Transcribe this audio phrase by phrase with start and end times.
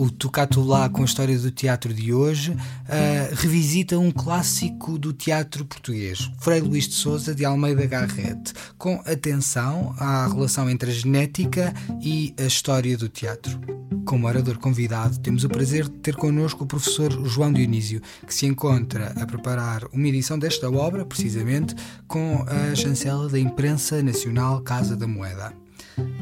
[0.00, 5.12] O Tocato Lá com a história do teatro de hoje uh, revisita um clássico do
[5.12, 10.94] teatro português, Frei Luís de Souza de Almeida Garrett, com atenção à relação entre a
[10.94, 13.60] genética e a história do teatro.
[14.06, 18.46] Como orador convidado, temos o prazer de ter connosco o professor João Dionísio, que se
[18.46, 21.74] encontra a preparar uma edição desta obra, precisamente,
[22.08, 25.52] com a chancela da Imprensa Nacional Casa da Moeda.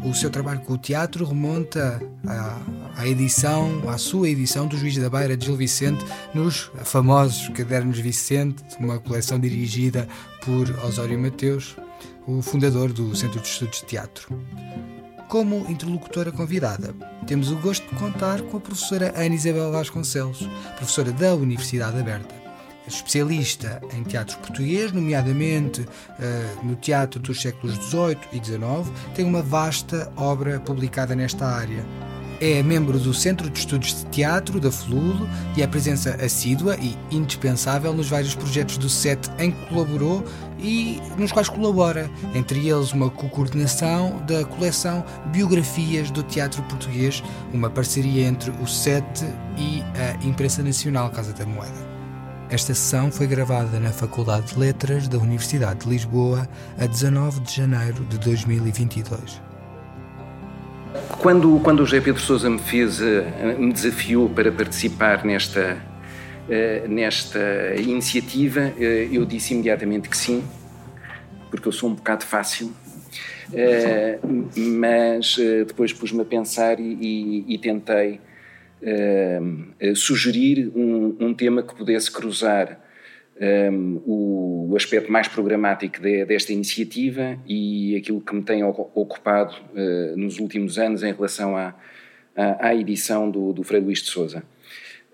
[0.05, 2.61] O seu trabalho com o teatro remonta à,
[2.97, 7.99] à, edição, à sua edição do Juiz da Beira de Gil Vicente nos famosos Cadernos
[7.99, 10.09] Vicente, uma coleção dirigida
[10.45, 11.77] por Osório Mateus,
[12.27, 14.29] o fundador do Centro de Estudos de Teatro.
[15.29, 16.95] Como interlocutora convidada,
[17.27, 22.38] temos o gosto de contar com a professora Ana Isabel Vasconcelos, professora da Universidade Aberta
[22.89, 25.87] especialista em teatro português, nomeadamente uh,
[26.67, 31.85] no teatro dos séculos XVIII e XIX, tem uma vasta obra publicada nesta área.
[32.41, 36.97] É membro do Centro de Estudos de Teatro da FLUL e é presença assídua e
[37.11, 40.25] indispensável nos vários projetos do SET em que colaborou
[40.61, 47.71] e nos quais colabora, entre eles uma co-coordenação da coleção Biografias do Teatro Português, uma
[47.71, 49.05] parceria entre o SET
[49.57, 51.98] e a Imprensa Nacional Casa da Moeda.
[52.51, 57.55] Esta sessão foi gravada na Faculdade de Letras da Universidade de Lisboa a 19 de
[57.55, 59.43] janeiro de 2022.
[61.19, 65.77] Quando, quando o José Pedro Sousa me fez, eh, me desafiou para participar nesta,
[66.49, 70.43] eh, nesta iniciativa, eh, eu disse imediatamente que sim,
[71.51, 72.73] porque eu sou um bocado fácil,
[74.57, 78.21] mas depois pus-me a pensar e, e, e tentei
[78.83, 82.81] uh, sugerir um, um, tema que pudesse cruzar
[83.41, 89.55] um, o, o, aspecto mais programático de, desta iniciativa e aquilo que me tem ocupado
[89.75, 91.75] uh, nos últimos anos em relação à,
[92.37, 94.43] à, à edição do, do Frei Luís de Souza.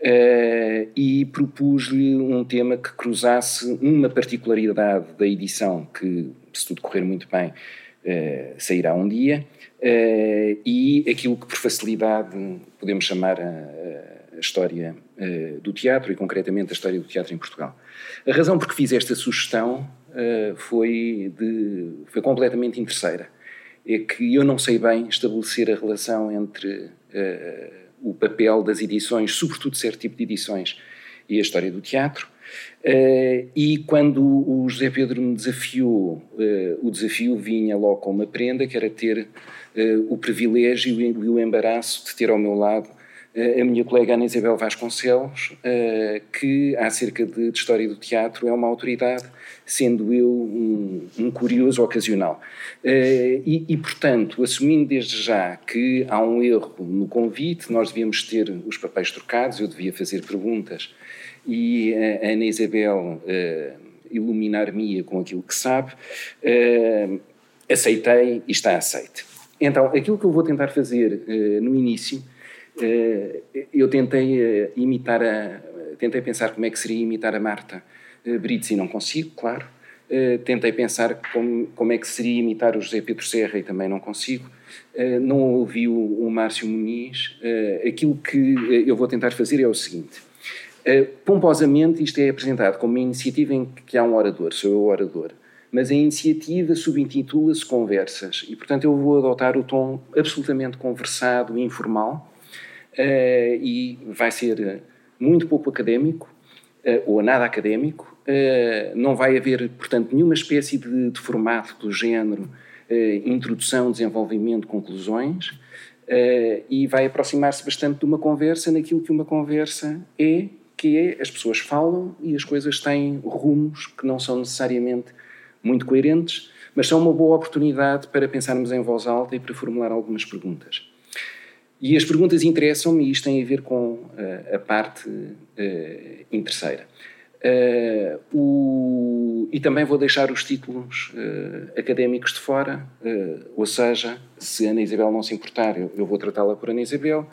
[0.00, 7.00] Uh, e propus-lhe um tema que cruzasse uma particularidade da edição, que, se tudo correr
[7.00, 9.46] muito bem, uh, sairá um dia,
[9.84, 12.36] uh, e aquilo que por facilidade
[12.80, 17.38] podemos chamar a, a história uh, do teatro e concretamente a história do teatro em
[17.38, 17.78] Portugal.
[18.26, 23.28] A razão por que fiz esta sugestão uh, foi, de, foi completamente interesseira.
[23.86, 26.88] É que eu não sei bem estabelecer a relação entre
[28.02, 30.78] o papel das edições, sobretudo certo tipo de edições,
[31.28, 32.26] e a história do teatro.
[32.84, 38.26] Uh, e quando o José Pedro me desafiou, uh, o desafio vinha logo com uma
[38.26, 39.28] prenda, que era ter
[40.08, 42.88] o privilégio e o embaraço de ter ao meu lado
[43.34, 48.46] uh, a minha colega Ana Isabel Vasconcelos, uh, que acerca de, de, história do teatro
[48.46, 49.24] é uma autoridade,
[49.66, 52.40] sendo eu um, um curioso ocasional.
[52.84, 58.50] E, e, portanto, assumindo desde já que há um erro no convite, nós devíamos ter
[58.66, 60.94] os papéis trocados, eu devia fazer perguntas
[61.46, 63.22] e a Ana Isabel
[64.10, 65.92] iluminar-me com aquilo que sabe,
[67.68, 69.33] aceitei e está aceite.
[69.60, 72.22] Então, aquilo que eu vou tentar fazer uh, no início,
[72.76, 75.60] uh, eu tentei uh, imitar a.
[75.98, 77.82] Tentei pensar como é que seria imitar a Marta
[78.26, 79.64] uh, e não consigo, claro.
[80.44, 84.00] tentei pensar como, como é que seria imitar o José Pedro Serra e também não
[84.00, 84.50] consigo.
[85.22, 87.36] não ouvi o, o Márcio Muniz.
[87.86, 88.54] aquilo que
[88.86, 90.20] eu vou tentar fazer é o seguinte.
[91.24, 94.86] pomposamente, isto é apresentado como uma iniciativa em que há um orador, sou eu o
[94.88, 95.32] orador
[95.74, 102.32] mas a iniciativa subintitula-se Conversas e, portanto, eu vou adotar o tom absolutamente conversado, informal
[102.92, 104.84] uh, e vai ser
[105.18, 106.32] muito pouco académico
[106.86, 108.16] uh, ou nada académico.
[108.22, 112.48] Uh, não vai haver, portanto, nenhuma espécie de, de formato do género
[113.24, 115.58] introdução, desenvolvimento, conclusões
[116.68, 121.30] e vai aproximar-se bastante de uma conversa naquilo que uma conversa é, que é as
[121.30, 125.14] pessoas falam e as coisas têm rumos que não são necessariamente
[125.64, 129.90] muito coerentes, mas são uma boa oportunidade para pensarmos em voz alta e para formular
[129.90, 130.88] algumas perguntas.
[131.80, 136.86] E as perguntas interessam-me e isto tem a ver com uh, a parte uh, interesseira.
[137.44, 144.18] Uh, o, e também vou deixar os títulos uh, académicos de fora, uh, ou seja,
[144.38, 147.28] se Ana Isabel não se importar, eu, eu vou tratá-la por Ana Isabel,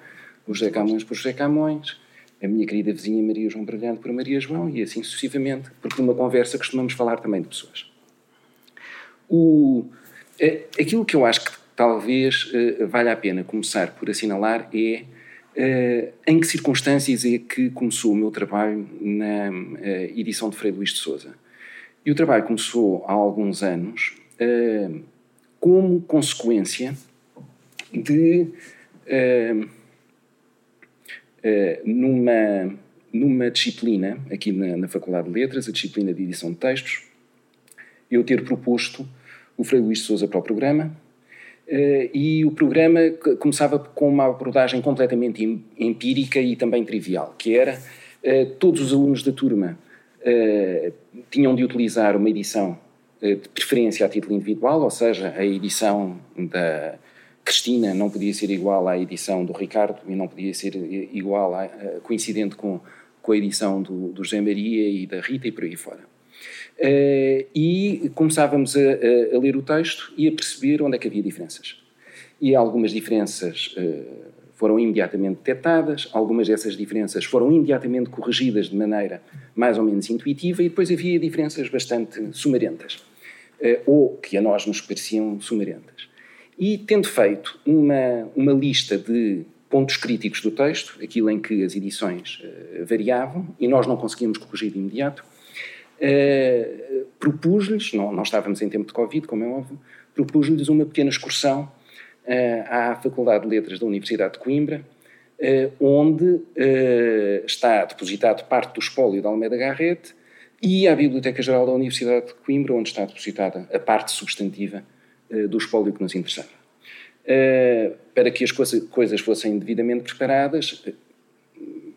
[0.46, 1.98] o José Camões por José Camões,
[2.44, 6.14] a minha querida vizinha Maria João Brilhante por Maria João, e assim sucessivamente, porque numa
[6.14, 7.91] conversa costumamos falar também de pessoas.
[9.34, 9.86] O,
[10.38, 15.06] é, aquilo que eu acho que talvez uh, valha a pena começar por assinalar é
[15.56, 19.50] uh, em que circunstâncias é que começou o meu trabalho na
[20.14, 21.34] edição de Frei Luís de Souza.
[22.06, 24.18] E o trabalho começou há alguns anos
[25.60, 26.94] como consequência
[27.94, 28.48] de
[31.86, 32.76] numa,
[33.14, 37.04] numa disciplina, aqui na, na Faculdade de Letras, a disciplina de edição de textos,
[38.10, 39.08] eu ter proposto
[39.62, 40.92] o Frei Luís de Souza para o programa,
[42.14, 43.00] e o programa
[43.40, 47.80] começava com uma abordagem completamente empírica e também trivial, que era
[48.60, 49.78] todos os alunos da turma
[51.30, 52.78] tinham de utilizar uma edição
[53.22, 56.96] de preferência a título individual, ou seja, a edição da
[57.44, 61.68] Cristina não podia ser igual à edição do Ricardo e não podia ser igual, a,
[62.04, 62.80] coincidente com,
[63.22, 66.11] com a edição do, do José Maria e da Rita e por aí fora.
[66.82, 71.08] Uh, e começávamos a, a, a, ler o texto e a perceber onde é que
[71.08, 71.80] havia diferenças.
[72.42, 79.22] E algumas diferenças uh, foram imediatamente detectadas, algumas dessas diferenças foram imediatamente corrigidas de maneira
[79.54, 84.66] mais ou menos intuitiva, e depois havia diferenças bastante sumarentas, uh, ou que a nós
[84.66, 86.10] nos pareciam sumarentas.
[86.58, 91.76] E tendo feito uma, uma lista de pontos críticos do texto, aquilo em que as
[91.76, 92.44] edições
[92.86, 95.24] variavam, e nós não conseguimos corrigir de imediato,
[96.02, 99.80] uh, propus-lhes, não, não estávamos em tempo de Covid, como é óbvio,
[100.16, 101.72] propus-lhes uma pequena excursão
[102.26, 104.84] uh, à Faculdade de Letras da Universidade de Coimbra,
[105.40, 106.42] uh, onde
[107.46, 110.16] está depositado parte do espólio da Almeida Garrett,
[110.64, 114.84] e à Biblioteca Geral da Universidade de Coimbra, onde está depositada a parte substantiva
[115.50, 116.50] do espólio que nos interessava.
[118.14, 120.84] para que as coisas fossem devidamente preparadas,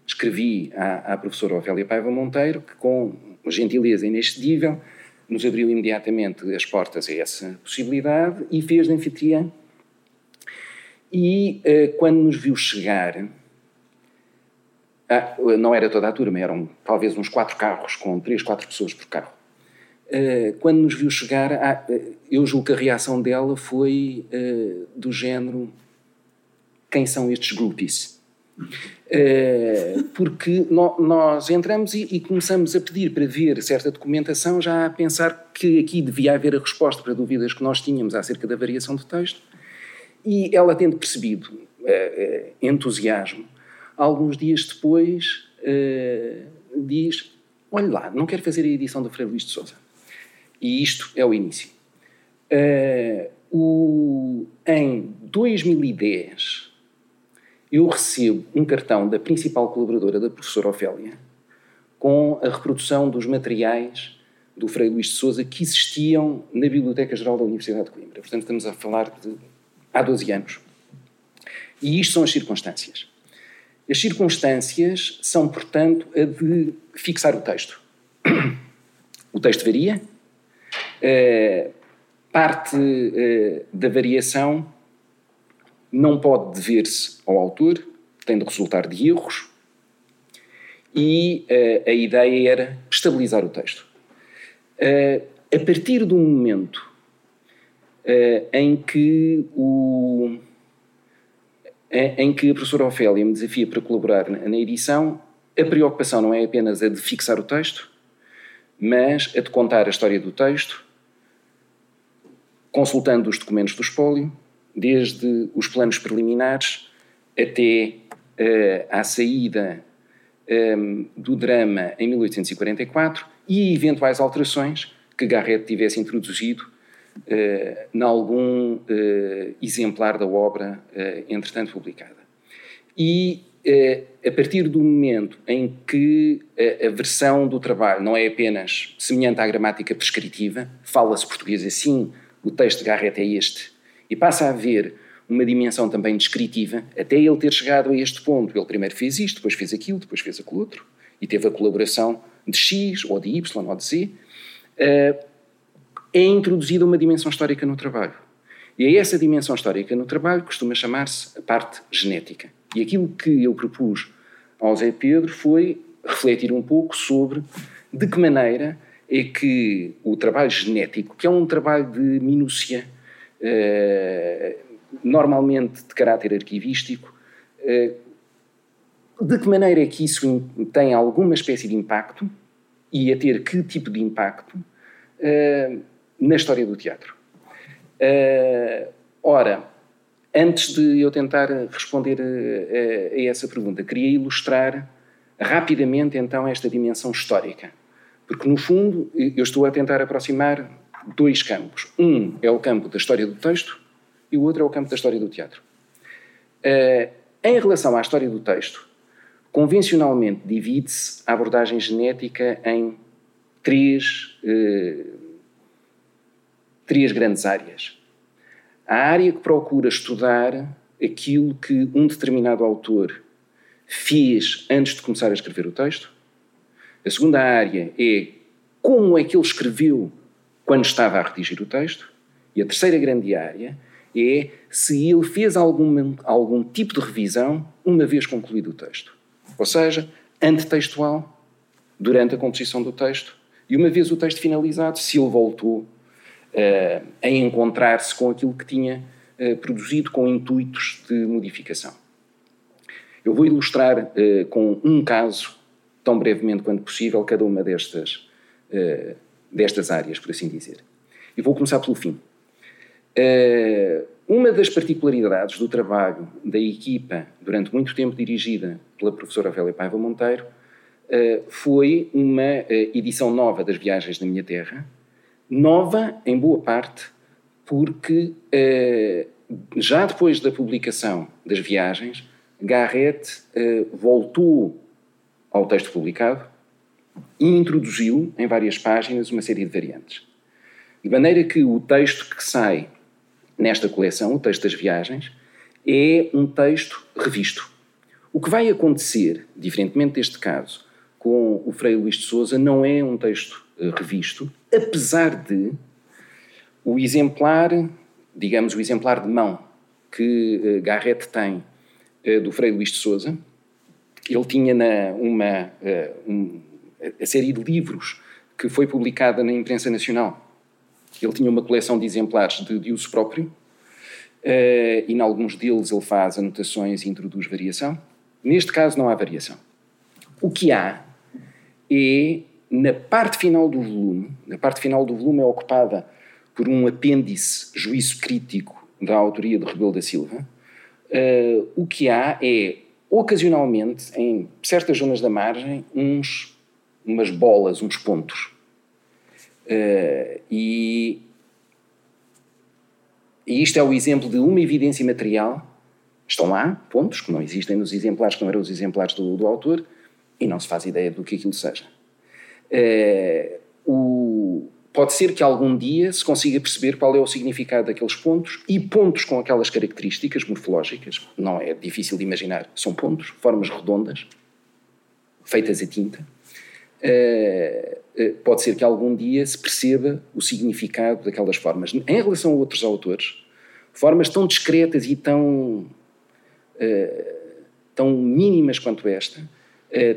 [0.07, 3.13] escrevi à, à professora Ofélia Paiva Monteiro, que com
[3.51, 4.81] gentileza inexcedível
[5.29, 9.51] nos abriu imediatamente as portas a essa possibilidade e fez de anfitriã.
[11.13, 13.27] E uh, quando nos viu chegar,
[15.09, 18.95] ah, não era toda a turma, eram talvez uns quatro carros, com três, quatro pessoas
[18.95, 19.33] por carro.
[20.07, 21.87] Uh, quando nos viu chegar, ah,
[22.31, 25.73] eu julgo que a reação dela foi uh, do género:
[26.91, 28.14] quem são estes groupies?
[29.11, 35.51] Eh, porque nós entramos e começamos a pedir para ver certa documentação, já a pensar
[35.53, 39.07] que aqui devia haver a resposta para dúvidas que nós tínhamos acerca da variação de
[39.07, 39.41] texto,
[40.25, 43.47] e ela tendo percebido uh, entusiasmo,
[43.97, 45.45] alguns dias depois
[46.77, 47.33] diz:
[47.71, 49.75] Olha lá, não quero fazer a edição do Frei Luís de Souza.
[50.61, 51.71] E isto é o início.
[53.51, 56.74] O, em 2010,
[57.75, 61.19] eu recebo um cartão da principal colaboradora da professora Ofélia
[61.99, 64.17] com a reprodução dos materiais
[64.57, 68.21] do Frei Luís de Souza que existiam na Biblioteca Geral da Universidade de Coimbra.
[68.21, 69.35] Portanto, estamos a falar de
[69.93, 70.61] há 12 anos.
[71.83, 73.09] E isto são as circunstâncias.
[73.91, 77.83] As circunstâncias são, portanto, a de fixar o texto.
[79.33, 80.01] O texto varia,
[81.03, 81.73] eh,
[82.31, 84.73] parte eh, da variação
[85.95, 87.87] não pode dever-se ao autor,
[88.27, 89.49] tem de resultar de erros,
[90.95, 93.87] e uh, a ideia era estabilizar o texto.
[94.79, 95.23] Uh,
[95.55, 96.79] a partir do momento
[98.05, 100.39] uh, em que o
[102.19, 105.21] em que a professora Ofélia me desafia para colaborar na, na edição,
[105.57, 107.89] a preocupação não é apenas a de fixar o texto,
[108.81, 110.85] mas a de contar a história do texto,
[112.73, 114.33] consultando os documentos do espólio,
[114.75, 116.89] desde os planos preliminares
[117.39, 117.95] até
[118.41, 119.85] uh, à saída
[120.49, 126.65] um, ehm, do drama em 1844 e eventuais alterações que Garrett tivesse introduzido
[127.19, 132.25] uh, em algum uh, exemplar da obra, uh, entretanto publicada.
[132.97, 133.43] E
[134.27, 139.41] a partir do momento em que a, a versão do trabalho não é apenas semelhante
[139.41, 142.13] à gramática prescritiva, fala-se português assim,
[142.43, 143.73] o texto de Garrett é este,
[144.15, 144.95] e passa a haver
[145.29, 148.57] uma dimensão também descritiva, até ele ter chegado a este ponto.
[148.57, 150.87] Ele primeiro fez isto, depois fez aquilo, depois fez aquilo outro,
[151.21, 154.05] e teve a colaboração de X, ou de Y, ou de Z.
[154.79, 155.25] Uh,
[156.13, 158.15] é introduzida uma dimensão histórica no trabalho.
[158.79, 162.51] E é essa dimensão histórica no trabalho costuma chamar-se a parte genética.
[162.77, 164.13] E aquilo que eu propus
[164.61, 167.43] ao Zé Pedro foi refletir um pouco sobre
[167.93, 168.79] de que maneira
[169.09, 172.87] é que o trabalho genético, que é um trabalho de minúcia,
[175.03, 177.15] normalmente de caráter arquivístico,
[177.61, 177.95] eh,
[179.21, 182.29] de que maneira é que isso tem alguma espécie de impacto
[182.93, 184.59] e a ter que tipo de impacto
[185.21, 185.79] eh,
[186.21, 187.15] na história do teatro.
[189.23, 189.65] ora,
[190.35, 192.25] antes de eu tentar responder a,
[193.17, 194.91] a, essa pergunta, queria ilustrar
[195.39, 197.71] rapidamente então esta dimensão histórica.
[198.27, 200.71] Porque, no fundo, eu estou a tentar aproximar
[201.17, 201.93] dois campos.
[201.99, 203.81] Um é o campo da história do texto
[204.31, 205.63] e o outro é o campo da história do teatro.
[206.65, 208.89] Uh, em relação à história do texto,
[209.55, 212.97] Convencionalmente, divide-se a abordagem genética em
[213.63, 215.05] três, eh,
[216.85, 217.97] três grandes áreas.
[218.85, 223.23] A área que procura estudar aquilo que um determinado autor
[223.87, 226.11] fez antes de começar a escrever o texto.
[227.07, 228.33] A segunda área é
[228.83, 230.11] como é que ele escreveu
[230.65, 232.13] quando estava a redigir o texto.
[232.55, 233.77] E a terceira grande área
[234.17, 239.15] é se ele fez algum, algum tipo de revisão uma vez concluído o texto.
[239.59, 240.09] Ou seja,
[240.41, 241.43] antitextual,
[241.99, 243.37] durante a composição do texto,
[243.69, 248.67] e uma vez o texto finalizado, se ele voltou uh, a encontrar-se com aquilo que
[248.67, 249.03] tinha
[249.39, 251.95] uh, produzido com intuitos de modificação.
[253.25, 255.57] Eu vou ilustrar uh, com um caso,
[256.03, 258.29] tão brevemente quanto possível, cada uma destas,
[259.55, 260.79] destas áreas, por assim dizer.
[261.37, 262.19] E vou começar pelo fim.
[263.17, 269.73] Uh, uma das particularidades do trabalho da equipa, durante muito tempo dirigida pela professora Ofélia
[269.73, 274.85] Paiva Monteiro, uh, foi uma uh, edição nova das Viagens da Minha Terra,
[275.49, 277.13] nova em boa parte
[277.67, 278.33] porque
[279.77, 282.29] já depois da publicação das viagens,
[282.61, 283.43] Garrett
[283.93, 284.79] voltou
[285.51, 286.45] ao texto publicado
[287.39, 290.23] e introduziu em várias páginas uma série de variantes.
[291.03, 292.89] De maneira que o texto que sai
[293.59, 295.31] nesta coleção, o texto das viagens,
[295.87, 297.71] é um texto revisto.
[298.33, 300.85] O que vai acontecer, diferentemente deste caso,
[301.19, 305.73] com o Frei Luís de Souza, não é um texto eh, revisto, apesar de
[306.85, 307.71] o exemplar,
[308.35, 309.59] digamos, o exemplar de mão
[310.13, 311.65] que uh, Garrett tem
[312.27, 313.37] uh, do Frei Luís de Souza,
[314.29, 315.71] ele tinha na, uma,
[317.21, 318.21] a série de livros
[318.57, 320.45] que foi publicada na imprensa nacional
[321.23, 325.91] ele tinha uma coleção de exemplares de, de uso próprio uh, e, em alguns deles,
[325.91, 327.99] ele faz anotações e introduz variação.
[328.43, 329.57] Neste caso, não há variação.
[330.41, 331.05] O que há
[331.91, 336.07] é, na parte final do volume, na parte final do volume é ocupada
[336.55, 340.47] por um apêndice juízo crítico da autoria de Rebelo da Silva,
[341.11, 342.77] uh, o que há é,
[343.11, 346.54] ocasionalmente, em certas zonas da margem, uns,
[347.05, 348.55] umas bolas, uns pontos
[349.65, 351.23] Uh, e,
[353.47, 355.67] e isto é o exemplo de uma evidência material.
[356.27, 359.47] Estão lá pontos que não existem nos exemplares, que não eram os exemplares do, do
[359.47, 359.85] autor,
[360.39, 361.85] e não se faz ideia do que aquilo seja.
[362.71, 368.15] Uh, o, pode ser que algum dia se consiga perceber qual é o significado daqueles
[368.15, 373.69] pontos e pontos com aquelas características morfológicas, não é difícil de imaginar, são pontos, formas
[373.69, 374.27] redondas,
[375.45, 376.34] feitas a tinta.
[377.05, 381.93] Uh, eh, pode ser que algum dia se perceba o significado daquelas formas.
[381.93, 383.45] Em relação a outros autores,
[383.93, 385.87] formas tão discretas e tão,
[386.77, 387.35] uh,
[387.95, 389.41] tão mínimas quanto esta,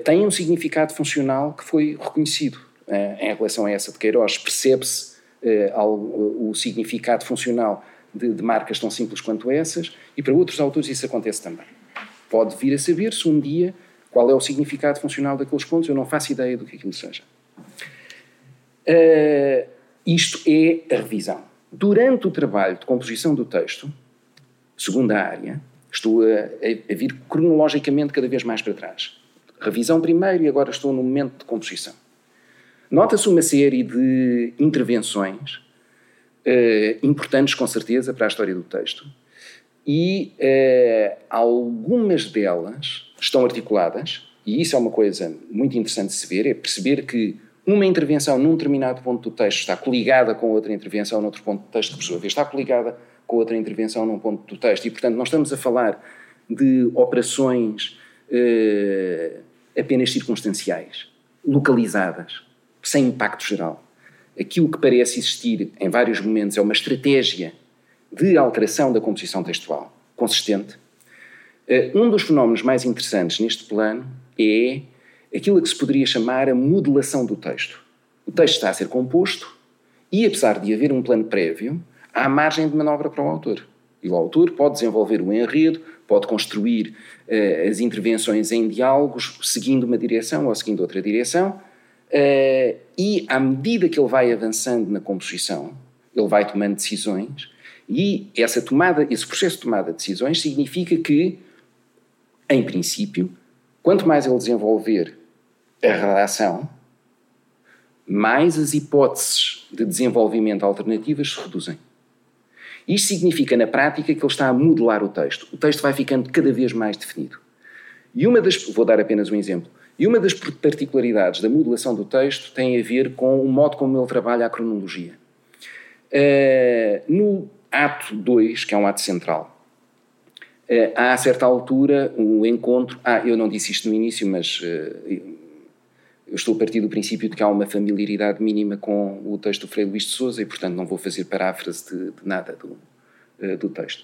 [0.03, 2.57] têm um significado funcional que foi reconhecido.
[3.19, 5.17] Em relação a essa de Queiroz, percebe-se
[5.79, 11.05] o significado funcional de, de marcas tão simples quanto essas, e para outros autores isso
[11.05, 11.67] acontece também.
[12.27, 13.75] Pode vir a saber-se um dia
[14.11, 17.23] qual é o significado funcional daqueles pontos, eu não faço ideia do que aquilo seja.
[18.87, 19.67] Uh,
[20.05, 21.43] isto é a revisão.
[21.71, 23.91] Durante o trabalho de composição do texto,
[24.77, 25.61] segunda área,
[25.91, 26.45] estou a,
[26.91, 29.17] a, vir cronologicamente cada vez mais para trás.
[29.59, 31.93] Revisão primeiro e agora estou no momento de composição.
[32.89, 35.55] Nota-se uma série de intervenções
[36.45, 39.05] uh, importantes, com certeza, para a história do texto,
[39.85, 46.27] e uh, algumas delas estão articuladas, e isso é uma coisa muito interessante de se
[46.27, 50.71] ver, é perceber que uma intervenção num determinado ponto do texto está coligada com outra
[50.71, 52.97] intervenção noutro ponto do texto, que por sua vez está coligada
[53.27, 54.85] com outra intervenção num ponto do texto.
[54.85, 56.01] E, portanto, nós estamos a falar
[56.49, 57.99] de operações
[58.31, 59.41] eh,
[59.77, 61.09] apenas circunstanciais,
[61.45, 62.41] localizadas,
[62.81, 63.83] sem impacto geral.
[64.39, 67.51] Aquilo que parece existir em vários momentos é uma estratégia
[68.09, 70.79] de alteração da composição textual consistente.
[71.67, 74.05] Eh, um dos fenómenos mais interessantes neste plano
[74.39, 74.81] é
[75.35, 77.81] aquilo que se poderia chamar a modelação do texto.
[78.25, 79.55] O texto está a ser composto
[80.11, 81.81] e, apesar de haver um plano prévio,
[82.13, 83.65] há margem de manobra para o autor.
[84.01, 86.95] E o autor pode desenvolver o enredo, pode construir
[87.27, 91.59] uh, as intervenções em diálogos, seguindo uma direção ou seguindo outra direção,
[92.09, 95.73] uh, e à medida que ele vai avançando na composição,
[96.15, 97.49] ele vai tomando decisões,
[97.89, 101.39] e essa tomada, esse processo de tomada de decisões significa que,
[102.49, 103.31] em princípio,
[103.87, 105.17] Quanto mais ele desenvolver
[105.81, 106.69] a redação,
[108.05, 111.79] mais as hipóteses de desenvolvimento alternativas se reduzem.
[112.85, 115.47] Isto significa, na prática, que ele está a modelar o texto.
[115.53, 117.39] O texto vai ficando cada vez mais definido.
[118.13, 122.03] E uma das, vou dar apenas um exemplo, e uma das particularidades da modulação do
[122.03, 125.13] texto tem a ver com o modo como ele trabalha a cronologia.
[126.11, 129.56] Uh, no ato 2, que é um ato central,
[130.95, 132.99] há a certa altura um encontro.
[133.03, 134.65] Ah, eu não disse isto no início, mas uh,
[136.27, 139.61] eu estou a partir do princípio de que há uma familiaridade mínima com o texto
[139.61, 142.77] do Frei Luís de Souza e, portanto, não vou fazer paráfrase de, de nada do,
[143.57, 144.03] do texto.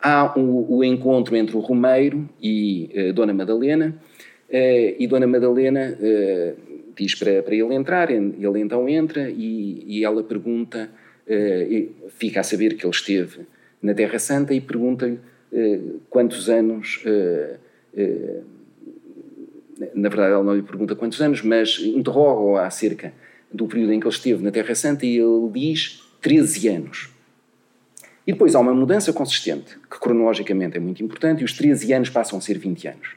[0.00, 3.92] há o encontro entre o Romeiro e Dona Madalena,
[4.48, 5.98] e Dona Madalena
[6.96, 10.88] diz para, para ele entrar, ele então entra e, e ela pergunta,
[12.10, 13.46] fica a saber que ele esteve
[13.84, 15.20] na Terra Santa e pergunta-lhe
[15.52, 17.58] uh, quantos anos, uh,
[19.94, 23.12] na verdade ela não lhe pergunta quantos anos, mas interroga-o acerca
[23.52, 27.10] do período em que ele esteve na Terra Santa e ele diz 13 anos.
[28.26, 32.08] E depois há uma mudança consistente, que cronologicamente é muito importante, e os 13 anos
[32.08, 33.08] passam a ser 20 anos.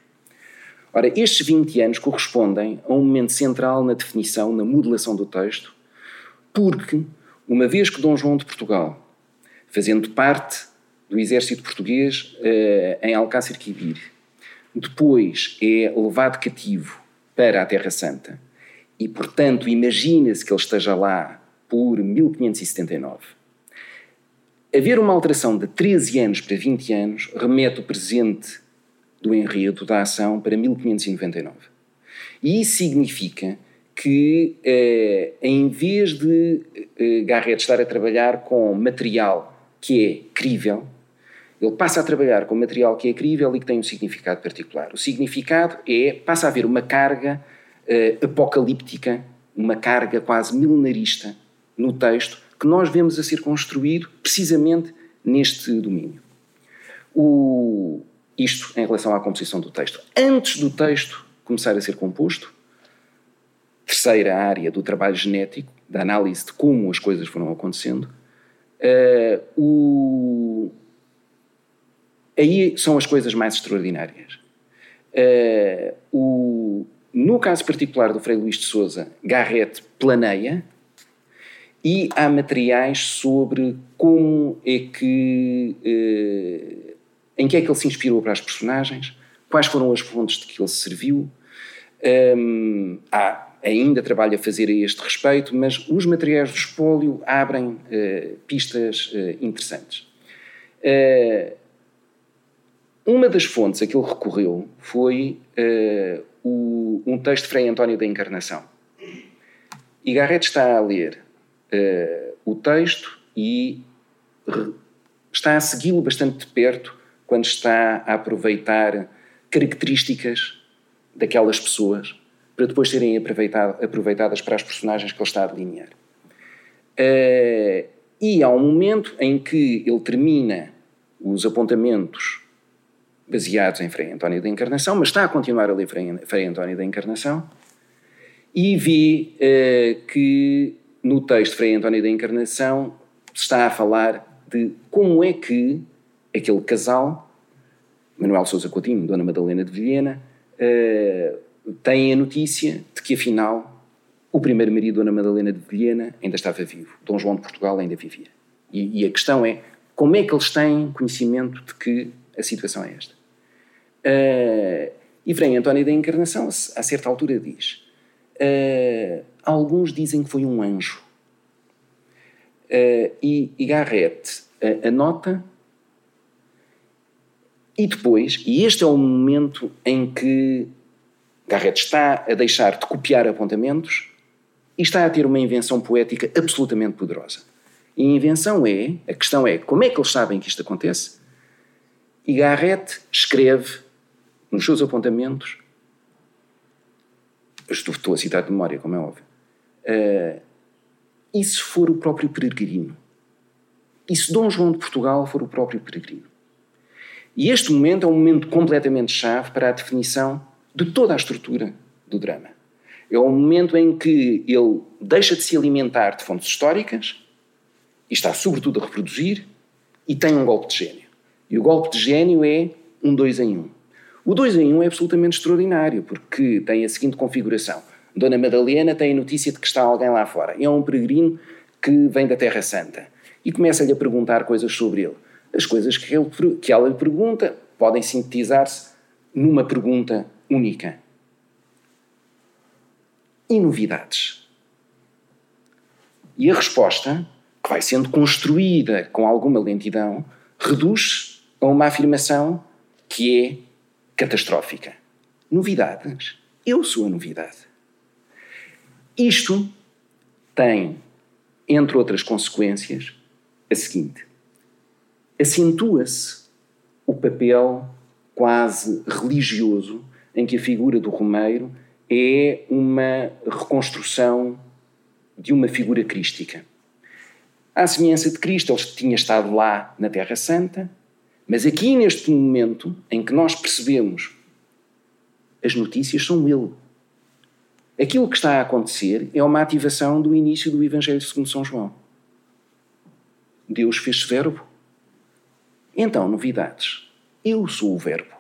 [0.94, 5.74] Ora, estes 20 anos correspondem a um momento central na definição, na modelação do texto,
[6.54, 7.04] porque,
[7.48, 9.07] uma vez que Dom João de Portugal,
[9.77, 10.65] fazendo parte
[11.07, 14.12] do exército português eh, em Alcácer Quibir,
[14.74, 17.00] depois é levado cativo
[17.36, 18.39] para a Terra Santa
[19.00, 23.19] e, portanto, imagina-se que ele esteja lá por 1579.
[24.75, 28.60] Haver uma alteração de 13 anos para 20 anos remete o presente
[29.22, 31.55] do enredo da ação para 1599.
[32.41, 33.60] E isso significa
[33.96, 36.62] que, eh, em vez de
[36.98, 40.88] eh, Garrett estar a trabalhar com material que é crível,
[41.62, 44.91] ele passa a trabalhar com material que é crível e que tem um significado particular.
[44.93, 47.43] O significado é, passa a haver uma carga
[47.88, 49.24] eh, apocalíptica,
[49.55, 51.36] uma carga quase milenarista
[51.75, 54.93] no texto, que nós vemos a ser construído precisamente
[55.24, 56.22] neste domínio.
[57.15, 58.03] O,
[58.38, 60.00] isto em relação à composição do texto.
[60.15, 62.53] Antes do texto começar a ser composto,
[63.85, 68.09] terceira área do trabalho genético, da análise de como as coisas foram acontecendo,
[68.81, 70.72] uh, o...
[72.37, 74.40] aí são as coisas mais extraordinárias.
[75.13, 76.85] Uh, o...
[77.13, 80.63] No caso particular do Frei Luís de Souza, Garrett planeia
[81.83, 86.98] e há materiais sobre como é que uh,
[87.37, 89.16] em que é que ele se inspirou para as personagens,
[89.50, 91.29] quais foram as fontes de que ele se serviu.
[92.35, 97.68] Um, há ainda trabalho a fazer a este respeito, mas os materiais do espólio abrem
[97.68, 100.08] uh, pistas uh, interessantes.
[100.80, 101.56] Uh,
[103.06, 105.40] uma das fontes a que ele recorreu foi
[106.44, 108.66] o, um texto de Frei António da Encarnação.
[110.03, 111.24] E Garrett está a ler
[112.44, 113.82] o texto e
[115.32, 119.10] está a segui-lo bastante de perto quando está a aproveitar
[119.50, 120.62] características
[121.16, 122.14] daquelas pessoas
[122.57, 125.89] para depois serem aproveitadas para as personagens que ele está a delinear.
[127.00, 127.87] Uh,
[128.20, 130.74] e há um momento em que ele termina
[131.22, 132.41] os apontamentos
[133.27, 136.83] baseados em Frei António da Encarnação, mas está a continuar a ler Frei, António da
[136.83, 137.48] Encarnação,
[138.55, 142.96] e vê uh, que no texto Frei António da Encarnação
[143.31, 145.83] está a falar de como é que
[146.35, 147.31] aquele casal,
[148.17, 150.20] Manuel Sousa Coutinho, Dona Madalena de Vilhena,
[150.53, 151.47] uh,
[151.84, 153.74] têm a notícia de que afinal
[154.32, 156.96] o primeiro marido, Dona Madalena de Vilhena, ainda estava vivo.
[157.03, 158.27] Dom João de Portugal ainda vivia.
[158.72, 159.62] E, e a questão é
[159.96, 163.16] como é que eles têm conhecimento de que a situação é esta.
[164.06, 164.92] Uh,
[165.25, 167.84] e Frei António da Encarnação, a certa altura, diz:
[168.36, 171.01] uh, Alguns dizem que foi um anjo.
[172.66, 175.44] Uh, e, e Garrett uh, anota
[177.77, 180.68] e depois, e este é o momento em que
[181.48, 184.10] Garrett está a deixar de copiar apontamentos
[184.77, 187.40] e está a ter uma invenção poética absolutamente poderosa.
[187.96, 191.20] E a invenção é, a questão é, como é que eles sabem que isto acontece?
[192.25, 193.79] E Garrett escreve
[194.51, 195.57] nos seus apontamentos,
[197.70, 199.24] estou, a citar de memória, como é óbvio,
[199.88, 200.42] uh,
[201.33, 202.96] e se for o próprio peregrino?
[204.10, 206.24] E se Dom João de Portugal for o próprio peregrino?
[207.36, 210.42] E este momento é um momento completamente chave para a definição
[210.74, 211.74] de toda a estrutura
[212.08, 212.50] do drama.
[213.10, 217.16] É um momento em que ele deixa de se alimentar de fontes históricas
[218.10, 219.46] e está, sobretudo, a reproduzir
[220.08, 221.08] e tem um golpe de gênio.
[221.50, 222.70] E o golpe de gênio é
[223.01, 223.70] um dois em um.
[224.25, 227.82] O dois em um é absolutamente extraordinário porque tem a seguinte configuração.
[228.14, 230.56] Dona Madalena tem a notícia de que está alguém lá fora.
[230.60, 231.40] É um peregrino
[231.82, 233.08] que vem da Terra Santa
[233.46, 235.16] e começa-lhe a perguntar coisas sobre ele.
[235.53, 238.90] As coisas que, ele, que ela lhe pergunta podem sintetizar-se
[239.34, 241.00] numa pergunta única:
[243.50, 244.48] e novidades?
[246.38, 247.27] E a resposta,
[247.64, 250.24] que vai sendo construída com alguma lentidão,
[250.60, 252.64] reduz a uma afirmação
[253.10, 253.57] que é
[254.16, 254.94] catastrófica.
[255.50, 256.38] Novidades?
[256.66, 257.57] Eu sou a novidade.
[259.18, 259.68] Isto
[260.53, 260.98] tem,
[261.68, 263.14] entre outras consequências,
[263.72, 264.27] a seguinte:
[265.40, 266.48] acentua-se
[267.05, 267.90] o papel
[268.36, 270.05] quase religioso
[270.38, 271.72] em que a figura do Romeiro
[272.08, 274.58] é uma reconstrução
[275.36, 276.64] de uma figura crística.
[277.76, 280.90] À semelhança de Cristo, ele tinha estado lá na Terra Santa,
[281.48, 284.32] mas aqui neste momento em que nós percebemos
[285.64, 286.72] as notícias são ele.
[288.00, 291.94] Aquilo que está a acontecer é uma ativação do início do Evangelho segundo São João.
[293.68, 294.64] Deus fez verbo.
[295.96, 297.10] Então, novidades.
[297.44, 298.36] Eu sou o verbo.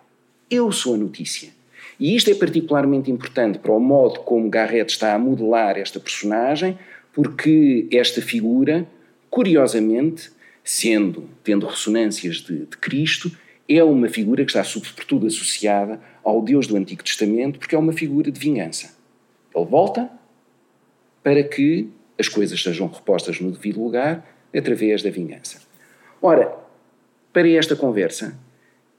[0.49, 1.56] Eu sou a notícia.
[1.99, 6.77] E isto é particularmente importante para o modo como Garrett está a modelar esta personagem,
[7.11, 8.87] porque esta figura,
[9.29, 10.31] curiosamente,
[10.63, 13.31] sendo, tendo ressonâncias de, de Cristo,
[13.67, 17.93] é uma figura que está sobretudo associada ao Deus do Antigo Testamento, porque é uma
[17.93, 18.95] figura de vingança.
[19.55, 20.09] Ele volta
[21.23, 25.61] para que as coisas sejam repostas no devido lugar através da vingança.
[26.21, 26.55] Ora,
[27.33, 28.37] para esta conversa,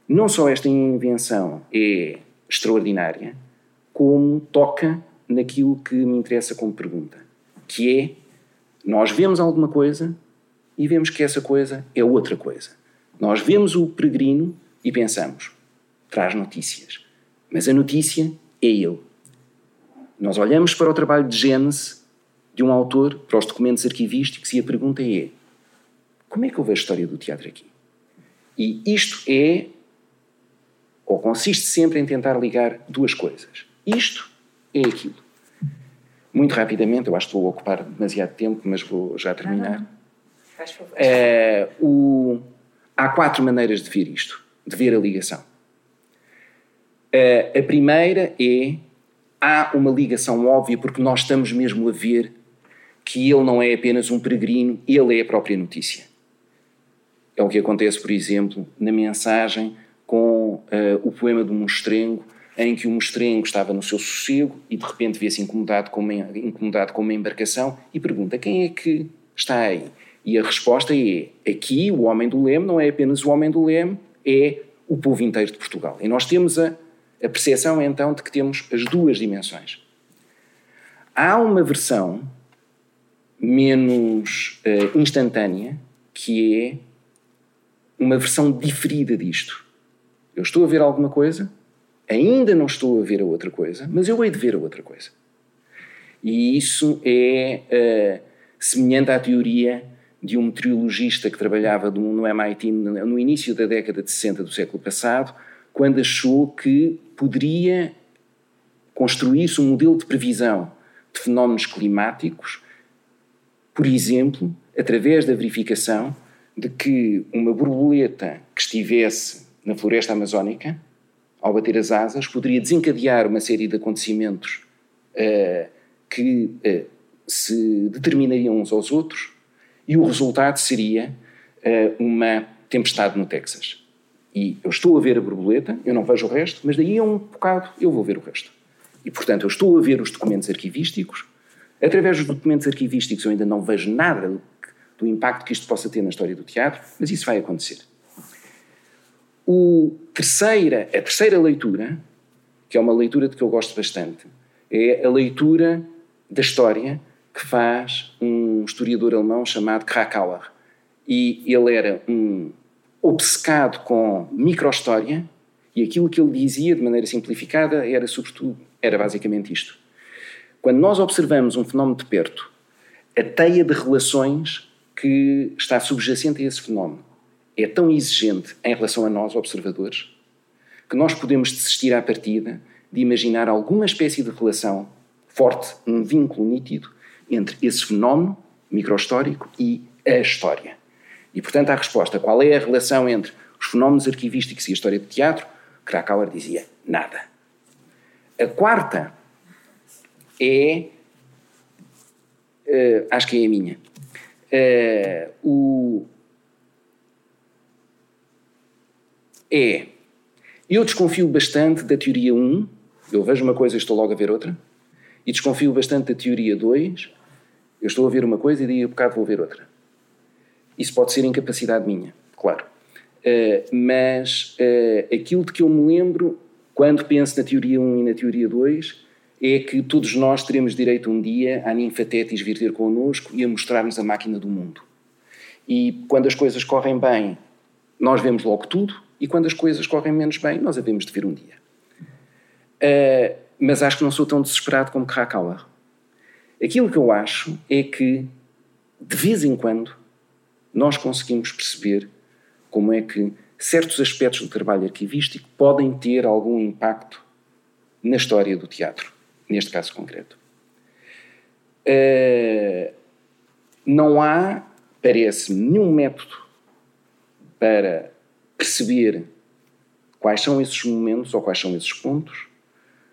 [0.09, 3.37] não só esta invenção é extraordinária,
[3.93, 7.19] como toca naquilo que me interessa como pergunta,
[7.67, 8.11] que é
[8.85, 10.17] nós vemos alguma coisa
[10.77, 12.71] e vemos que essa coisa é outra coisa.
[13.21, 15.51] Nós vemos o peregrino e pensamos,
[16.09, 17.05] traz notícias,
[17.51, 18.33] mas a notícia
[18.63, 18.99] é ele.
[20.19, 21.99] Nós olhamos para o trabalho de Gênese
[22.55, 25.29] de um autor, para os documentos arquivísticos, e a pergunta é:
[26.29, 27.67] como é que eu vejo a história do teatro aqui?
[28.57, 29.67] E isto é
[31.09, 33.65] ou consiste sempre em tentar ligar duas coisas.
[33.87, 34.31] Isto
[34.75, 35.15] é aquilo.
[36.33, 39.85] Muito rapidamente, eu acho que vou ocupar demasiado tempo, mas vou já terminar.
[40.55, 40.93] Faz favor.
[40.95, 42.41] É, o,
[42.95, 45.43] há quatro maneiras de ver isto, de ver a ligação.
[47.11, 48.75] É, a primeira é
[49.41, 52.33] há uma ligação óbvia porque nós estamos mesmo a ver
[53.03, 56.05] que ele não é apenas um peregrino, ele é a própria notícia.
[57.35, 59.75] É o que acontece, por exemplo, na mensagem
[60.09, 60.65] com uh,
[61.03, 62.25] o poema do Mostrengo,
[62.57, 66.15] em que o Mostrengo estava no seu sossego e de repente vê-se incomodado com, uma,
[66.15, 69.85] incomodado com uma embarcação e pergunta quem é que está aí?
[70.25, 73.63] E a resposta é: aqui o homem do leme não é apenas o homem do
[73.63, 75.99] leme, é o povo inteiro de Portugal.
[76.01, 76.69] E nós temos a,
[77.23, 79.79] a percepção então de que temos as duas dimensões.
[81.15, 82.23] Há uma versão
[83.39, 85.77] menos uh, instantânea
[86.15, 89.68] que é uma versão diferida disto.
[90.39, 91.51] Eu estou a ver alguma coisa,
[92.09, 94.85] ainda não estou a ver a outra coisa, mas eu hei de ver a outra
[94.85, 95.11] coisa.
[96.23, 98.25] E isso é uh,
[98.57, 99.85] semelhante à teoria
[100.23, 104.81] de um meteorologista que trabalhava no MIT no início da década de 60 do século
[104.81, 105.35] passado,
[105.73, 107.93] quando achou que poderia
[108.95, 110.71] construir-se um modelo de previsão
[111.13, 112.63] de fenómenos climáticos,
[113.75, 116.15] por exemplo, através da verificação
[116.57, 120.81] de que uma borboleta que estivesse na floresta amazónica,
[121.41, 124.63] ao bater as asas, poderia desencadear uma série de acontecimentos
[125.15, 125.69] uh,
[126.09, 126.87] que uh,
[127.27, 129.31] se determinariam uns aos outros
[129.87, 131.13] e o resultado seria
[131.59, 133.85] uh, uma tempestade no Texas.
[134.35, 137.03] E eu estou a ver a borboleta, eu não vejo o resto, mas daí a
[137.03, 138.51] um bocado eu vou ver o resto.
[139.05, 141.25] E, portanto, eu estou a ver os documentos arquivísticos.
[141.83, 144.41] Através dos documentos arquivísticos eu ainda não vejo nada
[144.99, 147.79] do, impacto que isto possa ter na história do teatro, mas isso vai acontecer.
[149.51, 151.99] O terceira, a terceira leitura,
[152.69, 154.27] que é uma leitura de que eu gosto bastante,
[154.71, 155.83] é a leitura
[156.31, 157.01] da história
[157.33, 160.53] que faz um historiador alemão chamado Krakauer.
[161.09, 162.53] E ele era um
[163.01, 165.25] obcecado com microhistória
[165.75, 169.79] e aquilo que ele dizia de maneira simplificada era sobretudo, era basicamente isto.
[170.61, 172.53] Quando nós observamos um fenómeno de perto,
[173.19, 177.08] a teia de relações que está subjacente a esse fenómeno
[177.59, 180.09] é tão exigente em relação a nós, observadores,
[180.89, 184.89] que nós podemos desistir à partida de imaginar alguma espécie de relação
[185.27, 186.91] forte, um vínculo nítido
[187.29, 188.39] entre esse fenómeno
[188.71, 190.79] microhistórico e a história.
[191.35, 194.99] E, portanto, a resposta qual é a relação entre os fenómenos arquivísticos e a história
[194.99, 195.47] do teatro,
[195.85, 197.23] Krakauer dizia nada.
[198.41, 199.13] A quarta
[200.41, 200.87] é.
[202.67, 203.79] Uh, acho que é a minha.
[204.53, 206.07] Uh, o,
[209.51, 209.87] é
[210.69, 212.69] Eu desconfio bastante da teoria 1,
[213.13, 214.57] eu vejo uma coisa e estou logo a ver outra,
[215.27, 217.11] e desconfio bastante da teoria 2,
[217.81, 219.69] eu estou a ver uma coisa e daí a bocado vou ver outra.
[220.77, 222.65] Isso pode ser incapacidade minha, claro.
[223.19, 226.39] Uh, mas uh, aquilo de que eu me lembro
[226.75, 229.05] quando penso na teoria 1 e na teoria 2
[229.43, 233.49] é que todos nós teremos direito um dia a Ninfatetis vir ter connosco e a
[233.49, 234.81] mostrar-nos a máquina do mundo.
[235.67, 237.37] E quando as coisas correm bem,
[237.99, 241.25] nós vemos logo tudo, e quando as coisas correm menos bem, nós havemos de ver
[241.25, 241.55] um dia.
[242.77, 245.65] Uh, mas acho que não sou tão desesperado como Krakauer.
[246.63, 248.27] Aquilo que eu acho é que,
[249.01, 249.95] de vez em quando,
[250.73, 252.09] nós conseguimos perceber
[252.71, 257.25] como é que certos aspectos do trabalho arquivístico podem ter algum impacto
[258.03, 259.13] na história do teatro,
[259.49, 260.39] neste caso concreto.
[261.87, 262.93] Uh,
[263.85, 264.63] não há,
[265.03, 266.37] parece-me, nenhum método
[267.59, 268.13] para
[268.59, 269.25] perceber
[270.19, 272.47] quais são esses momentos ou quais são esses pontos.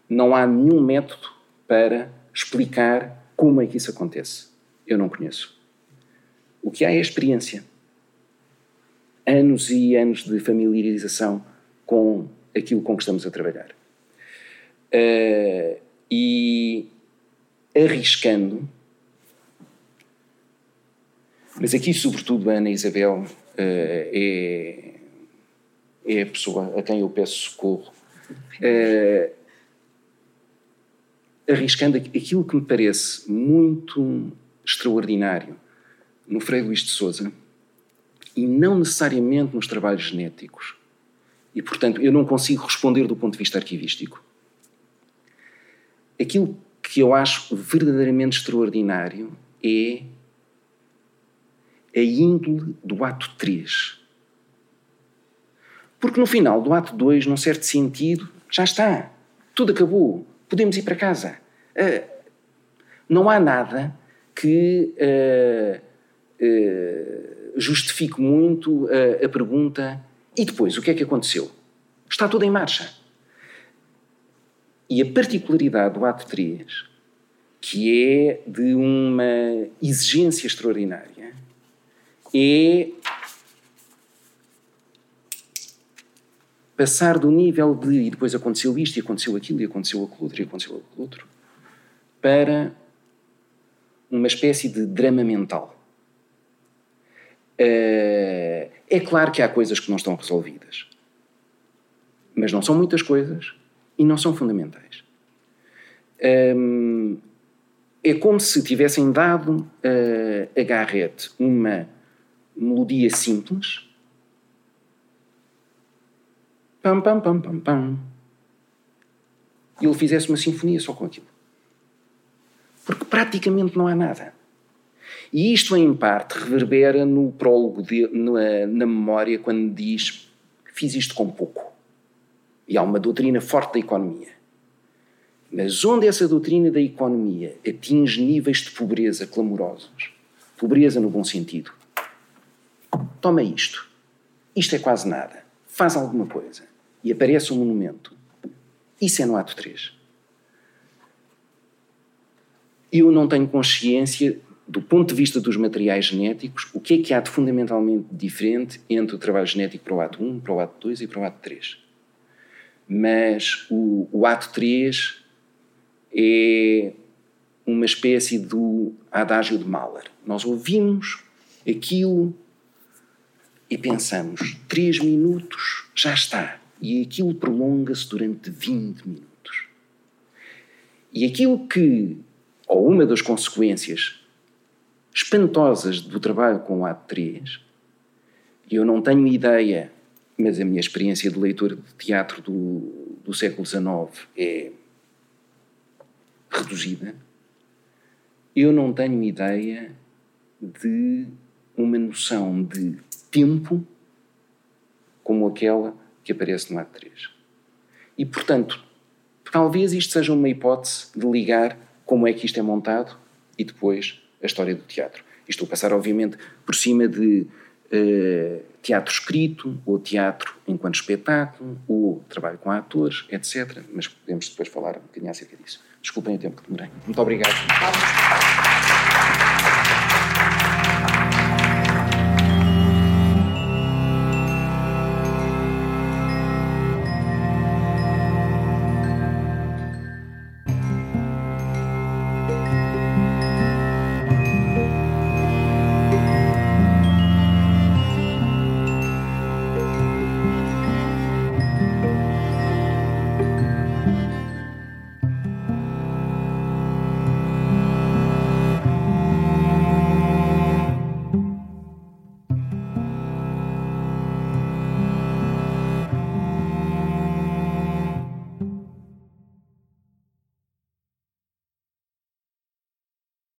[0.10, 1.29] Não há nenhum método
[1.67, 4.47] para explicar como é que isso acontece.
[4.86, 5.58] Eu não conheço.
[6.62, 7.63] O que há é experiência
[9.25, 11.43] anos e anos de familiarização
[11.86, 13.69] com aquilo com que estamos a trabalhar.
[14.93, 15.79] Uh,
[16.10, 16.88] e
[17.75, 18.67] arriscando,
[21.60, 23.27] mas aqui, sobretudo, Ana Isabel uh,
[23.58, 24.94] é,
[26.05, 27.91] é a pessoa a quem eu peço socorro.
[28.59, 29.31] Uh,
[31.47, 34.31] arriscando aquilo que me parece muito
[34.65, 35.55] extraordinário
[36.27, 37.31] no Frei Luís de Souza
[38.35, 40.75] e não necessariamente nos trabalhos genéticos.
[41.53, 44.21] E, portanto, eu não consigo responder do ponto de vista arquivístico.
[46.19, 49.31] Aquilo que eu acho verdadeiramente extraordinário
[49.63, 50.03] é
[51.95, 53.99] a índole do ato 3.
[56.05, 59.11] Porque no final do ato 2, num certo sentido, já está.
[59.55, 60.23] Tudo acabou.
[60.47, 61.39] Podemos ir para casa.
[61.75, 62.07] Uh,
[63.09, 63.91] não há nada
[64.35, 65.81] que uh,
[66.45, 68.87] uh, justifico muito
[69.23, 69.99] a pergunta:
[70.37, 71.49] e depois, o que é que aconteceu?
[72.07, 72.87] Está tudo em marcha.
[74.87, 76.85] E a particularidade do ato 3,
[77.59, 79.23] que é de uma
[79.81, 81.33] exigência extraordinária,
[82.31, 82.89] é
[86.75, 90.41] passar do nível de e depois aconteceu isto, e aconteceu aquilo, e aconteceu aquilo outro,
[90.41, 91.27] e aconteceu aquilo outro,
[92.21, 92.73] para
[94.09, 95.79] uma espécie de drama mental.
[97.59, 100.88] Uh, é claro que há coisas que não estão resolvidas,
[102.35, 103.53] mas não são muitas coisas
[103.97, 105.03] e não são fundamentais.
[106.55, 107.17] Um,
[108.03, 111.88] é como se tivessem dado uh, a Garrett uma
[112.55, 113.89] melodia simples.
[116.86, 117.98] Pam, pam, pam, pam, pam.
[119.82, 121.26] E ele fizesse uma sinfonia só com aquilo.
[122.86, 124.36] Porque praticamente não há nada.
[125.34, 130.30] E isto, em parte, reverbera no prólogo, de, na, na memória, quando diz:
[130.76, 131.74] Fiz isto com pouco.
[132.67, 134.30] E há uma doutrina forte da economia.
[135.52, 140.13] Mas onde essa doutrina da economia atinge níveis de pobreza clamorosos,
[140.56, 141.71] pobreza no bom sentido,
[143.19, 143.89] toma isto.
[144.56, 145.43] Isto é quase nada.
[145.65, 146.74] Faz alguma coisa.
[147.05, 148.13] E aparece um monumento.
[148.99, 149.93] Isso é no ato 3.
[152.91, 157.13] Eu não tenho consciência do ponto de vista dos materiais genéticos, o que é que
[157.13, 160.87] há de fundamentalmente diferente entre o trabalho genético para o ato 1, para o ato
[160.87, 161.77] 2 e para o ato 3?
[162.87, 165.23] Mas o, o ato 3
[166.11, 166.93] é
[167.65, 170.05] uma espécie do adágio de Mahler.
[170.25, 171.23] Nós ouvimos
[171.67, 172.33] aquilo
[173.69, 176.59] e pensamos, 3 minutos, já está.
[176.81, 179.67] E aquilo prolonga-se durante 20 minutos.
[181.13, 182.17] E aquilo que,
[182.67, 184.19] ou uma das consequências
[185.13, 187.61] espantosas do trabalho com o ato 3,
[188.69, 189.91] e eu não tenho ideia,
[190.38, 194.71] mas a minha experiência de leitor de teatro do, do século XIX é
[196.49, 197.15] reduzida,
[198.55, 199.91] eu não tenho ideia
[200.61, 201.27] de
[201.77, 202.97] uma noção de
[203.29, 203.85] tempo
[205.23, 205.93] como aquela
[206.25, 207.29] que aparece no ato 3.
[208.17, 208.83] E, portanto,
[209.49, 213.17] talvez isto seja uma hipótese de ligar como é que isto é montado
[213.57, 215.23] e depois a história do teatro.
[215.47, 217.47] E estou a passar, obviamente, por cima de
[217.91, 223.83] uh, teatro escrito, ou teatro enquanto espetáculo, ou trabalho com atores, etc.
[223.93, 225.83] Mas podemos depois falar um bocadinho acerca disso.
[226.01, 226.89] Desculpem o tempo que demorei.
[227.05, 227.55] Muito obrigado.